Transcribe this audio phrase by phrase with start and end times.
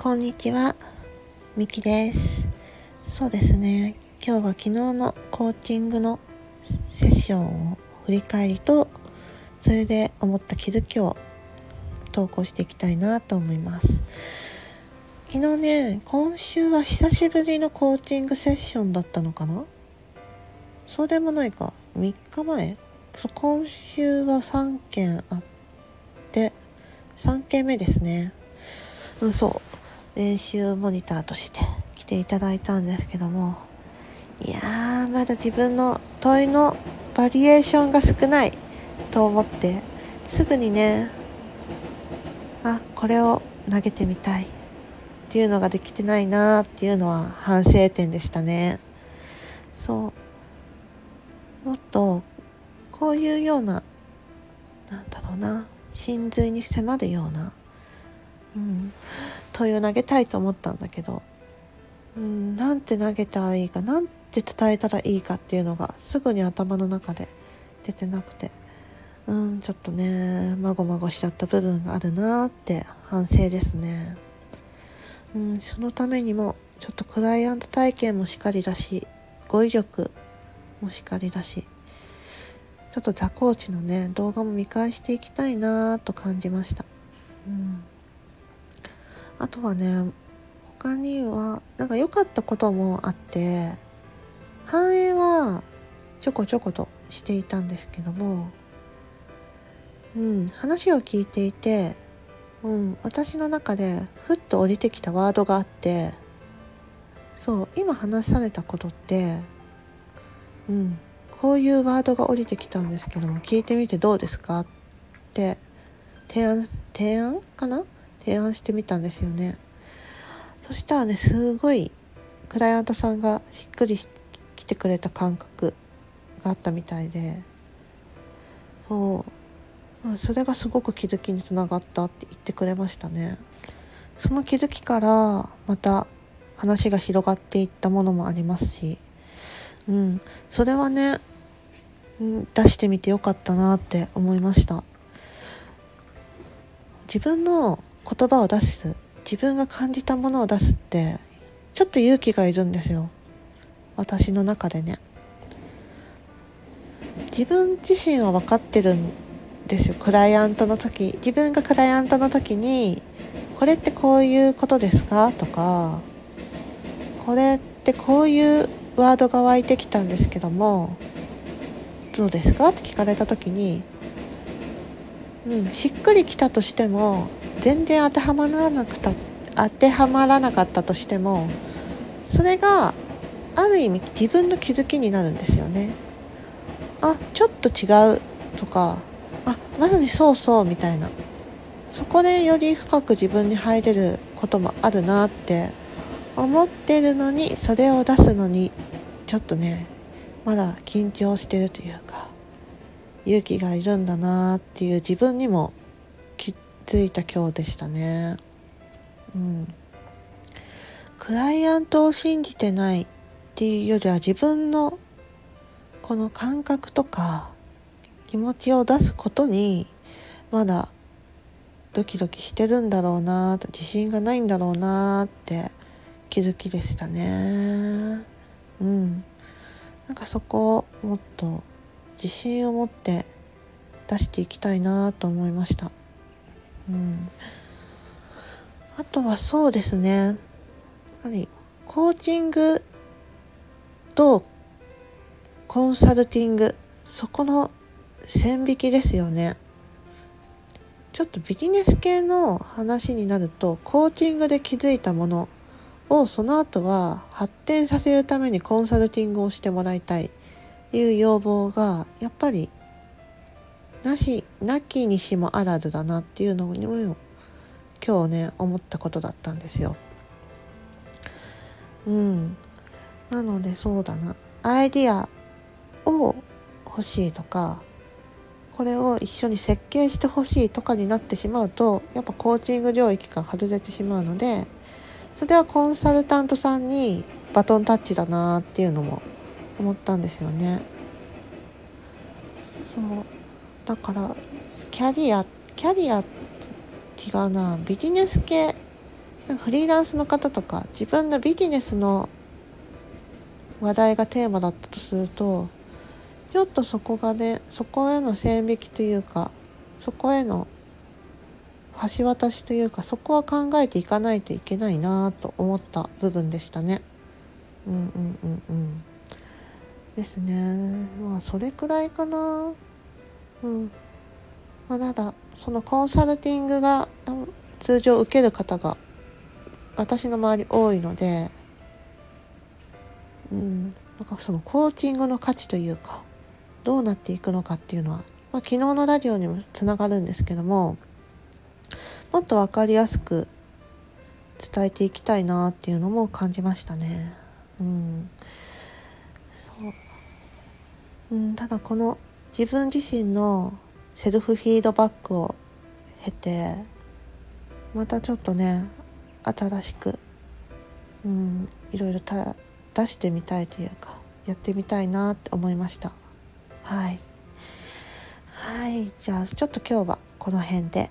[0.00, 0.76] こんにちは、
[1.56, 2.46] みきです。
[3.04, 6.20] そうですね、今日は昨日のコーチングの
[6.88, 8.86] セッションを振り返りと、
[9.60, 11.16] それで思った気づきを
[12.12, 13.88] 投稿していきたいなと思います。
[15.32, 19.64] 昨日ね、今週は久しぶりのコーチングセッションだったのかな？
[20.86, 22.76] そうでもないか、3日前？
[23.16, 25.42] そ今週は3件あっ
[26.30, 26.52] て、
[27.16, 28.32] 3件目ですね。
[29.20, 29.60] うん、そう。
[30.18, 31.60] 練習モニターとして
[31.94, 33.56] 来ていただいたんですけども
[34.44, 36.76] いやーまだ自分の問いの
[37.14, 38.52] バリエーションが少ない
[39.12, 39.80] と思って
[40.26, 41.08] すぐにね
[42.64, 44.46] あこれを投げてみたいっ
[45.28, 48.80] ていうのができてないなっていうのは反省点でしたね。
[49.76, 50.12] そ
[51.64, 51.68] う。
[51.68, 52.24] もっと
[52.90, 53.84] こういうような
[54.90, 57.52] なんだろうな真髄に迫るような
[58.56, 58.92] うん、
[59.58, 61.20] 問いを投げたいと思ったんだけど、
[62.16, 67.28] うん、なんて投げたらいいかなんて伝えたらいいかっていうのがすぐに頭の中で
[67.84, 68.52] 出てなくて、
[69.26, 74.16] うん、ちょっとねまごまごしちゃった部分があるなって反省ですね。
[75.34, 79.06] うん、そのためにもちょっとクライアント体験もしっかりだし
[79.48, 80.10] 語彙力
[80.80, 81.64] もしっかりだし
[82.92, 86.84] ちょっとザコーチのね動画も見返していきたいなと感じました。
[87.48, 87.84] うん
[89.38, 90.12] あとはね
[90.78, 93.76] 他にはなんか良かったこともあって
[94.66, 95.62] 反映は
[96.20, 98.50] ちょこちょことしていたんですけども
[100.16, 101.96] うん話を聞いていて、
[102.62, 106.12] うん、私の中でふっと降りてきたワードがあって
[107.38, 109.40] そう今話されたことって
[110.68, 110.98] うん
[111.40, 114.66] こういうワードが降りてきたんですけども聞いてみてどうですかっ
[115.32, 115.56] て
[116.26, 117.84] 提案提案かな？
[118.20, 119.58] 提案してみたんですよね。
[120.66, 121.90] そしたらねすごい
[122.48, 123.98] クライアントさんがしっくり
[124.56, 125.74] きてくれた感覚
[126.44, 127.42] があったみたいで
[128.88, 129.24] そ
[130.04, 133.38] うそれがすごく気づきにつながったって言ってくれましたね。
[134.18, 136.06] その気づきからまた
[136.56, 138.98] 話が広がっていったものもありますし
[139.88, 141.18] うんそれはね、
[142.20, 144.84] 出してみてよかったなって思いました。
[147.06, 148.96] 自分の言葉を出す。
[149.24, 151.18] 自分が感じたものを出すって
[151.74, 153.10] ちょっと勇気がいるんですよ。
[153.96, 154.96] 私の中でね。
[157.30, 159.10] 自分自身は分かってるん
[159.66, 159.94] ですよ。
[159.98, 163.02] クライアントの時自分がクライアントの時に
[163.58, 165.32] これってこういうことですか？
[165.32, 166.00] とか
[167.26, 170.96] これってこういうワードが湧いてきたんですけども
[172.16, 172.68] どうですか？
[172.68, 173.82] って聞かれた時に
[175.48, 179.14] うん、しっくりきたとしても全然当てはまらなくた
[179.56, 181.56] 当てはまらなかったとしても
[182.26, 182.96] それが
[183.56, 185.98] ある意味自分の気づきになるんですよね。
[187.00, 187.86] あちょっと違
[188.16, 188.22] う
[188.56, 189.08] とか
[189.44, 191.12] あまさにそうそうみたいな。
[191.88, 195.76] そこでより深く自分に入れることもあるなって
[196.36, 198.74] 思ってるのにそれを出すのに
[199.26, 199.92] ちょっとね
[200.44, 202.37] まだ緊張してるというか。
[203.28, 205.74] 勇気がいるんだなっていう自分にも
[206.38, 206.54] 気
[206.86, 208.38] づいた今日でしたね。
[209.36, 209.74] うん。
[211.18, 213.06] クライアントを信じてないっ
[213.54, 214.98] ていうよりは自分の
[216.00, 217.50] この感覚とか
[218.28, 219.86] 気持ちを出すことに
[220.50, 220.88] まだ
[221.92, 225.70] ドキドキしてるんだろうな自信がないんだろうなって
[226.30, 228.24] 気づきでしたね。
[228.80, 229.22] うん。
[230.06, 231.62] なんかそこをもっと
[232.22, 233.24] 自信を持って
[234.08, 235.92] 出していきたいなと思いました。
[236.90, 237.28] うん。
[238.98, 240.18] あとはそうですね。
[240.18, 240.34] や
[241.24, 241.48] はり
[241.86, 242.82] コーチング
[244.14, 244.42] と
[245.68, 246.74] コンサルティング
[247.04, 247.70] そこの
[248.20, 249.56] 線引きですよね。
[251.12, 255.48] ちょっとビジネス系の話になるとコーチングで気づいたもの
[256.08, 260.30] をその後は発展させるためにコンサルティングをしてもらいたい
[260.92, 262.70] いう要望がやっぱり
[264.02, 267.16] なしなきにしもあらずだなっていうのにも
[268.06, 269.96] 今日ね思ったことだったんですよ。
[272.06, 272.56] うん。
[273.30, 275.28] なのでそうだなアイディア
[276.06, 276.34] を
[276.86, 277.82] 欲しいとか
[278.76, 284.66] これを一緒に設計してほしいとかになってしまうとやっぱコーチング領域から外れてしまうので
[285.36, 289.20] それはコンサルタントさんにバトンタッチだなっていうのも
[289.78, 290.80] 思ったんですよね。
[292.58, 293.04] そう
[293.86, 294.36] だから
[294.90, 295.44] キャリア
[295.76, 296.24] キャリア違
[297.46, 298.74] うなビジネス系
[299.56, 302.28] フリーランスの方とか自分のビジネスの
[303.80, 305.68] 話題がテーマだったとすると
[306.52, 309.50] ちょっとそこがねそこへの線引きというか
[309.98, 310.66] そこへの
[312.16, 317.02] 橋渡しというかそこは考えていかないといけないなと思った部分でしたね。
[317.86, 319.04] うんうんうんうん
[320.18, 321.06] ですね。
[321.22, 322.72] まあそれくらいかな。
[323.62, 323.90] うん。
[324.88, 327.08] まあただそのコンサルティングが
[327.78, 328.96] 通常受ける方が
[329.94, 331.52] 私の周り多いので
[333.52, 333.94] うん。
[334.18, 336.22] なんかそのコーチングの価値というか
[336.82, 338.22] どうなっていくのかっていうのは、ま
[338.54, 340.96] あ、昨日のラジオにもつながるんですけども
[342.32, 343.46] もっと分かりやすく
[344.74, 347.32] 伝えていきたいなっていうのも感じましたね。
[347.80, 348.30] うん、
[351.30, 352.18] うん、ただこの
[352.56, 353.72] 自分自身の
[354.14, 355.54] セルフフィードバックを
[356.24, 356.76] 経て
[357.94, 358.88] またちょっとね
[359.44, 360.18] 新しく、
[361.24, 362.20] うん、いろいろ
[362.94, 366.12] 出してみたいというかやってみたいなって思いました。
[366.82, 367.18] はい。
[368.52, 369.12] はい。
[369.18, 371.10] じゃあちょっと今日はこの辺で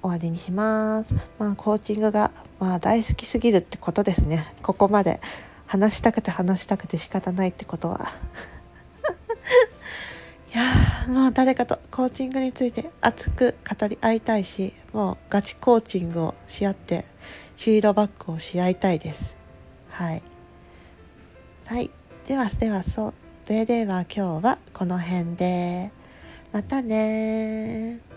[0.00, 1.14] 終わりにします。
[1.38, 4.44] まあコーチングがまあ大好きすぎるってことですね。
[4.62, 5.20] ここまで
[5.66, 8.00] 話したくて話したくて仕方ないってことは。
[11.08, 17.06] もう誰かとコーチングについて熱く語り合いたいしもうガチコーチングをし合って
[17.56, 19.34] フィードバックをし合いたいです。
[19.88, 20.22] はい。
[21.64, 21.90] はい。
[22.26, 23.14] ではではそ
[23.48, 25.90] れでは今日はこの辺で。
[26.52, 28.07] またね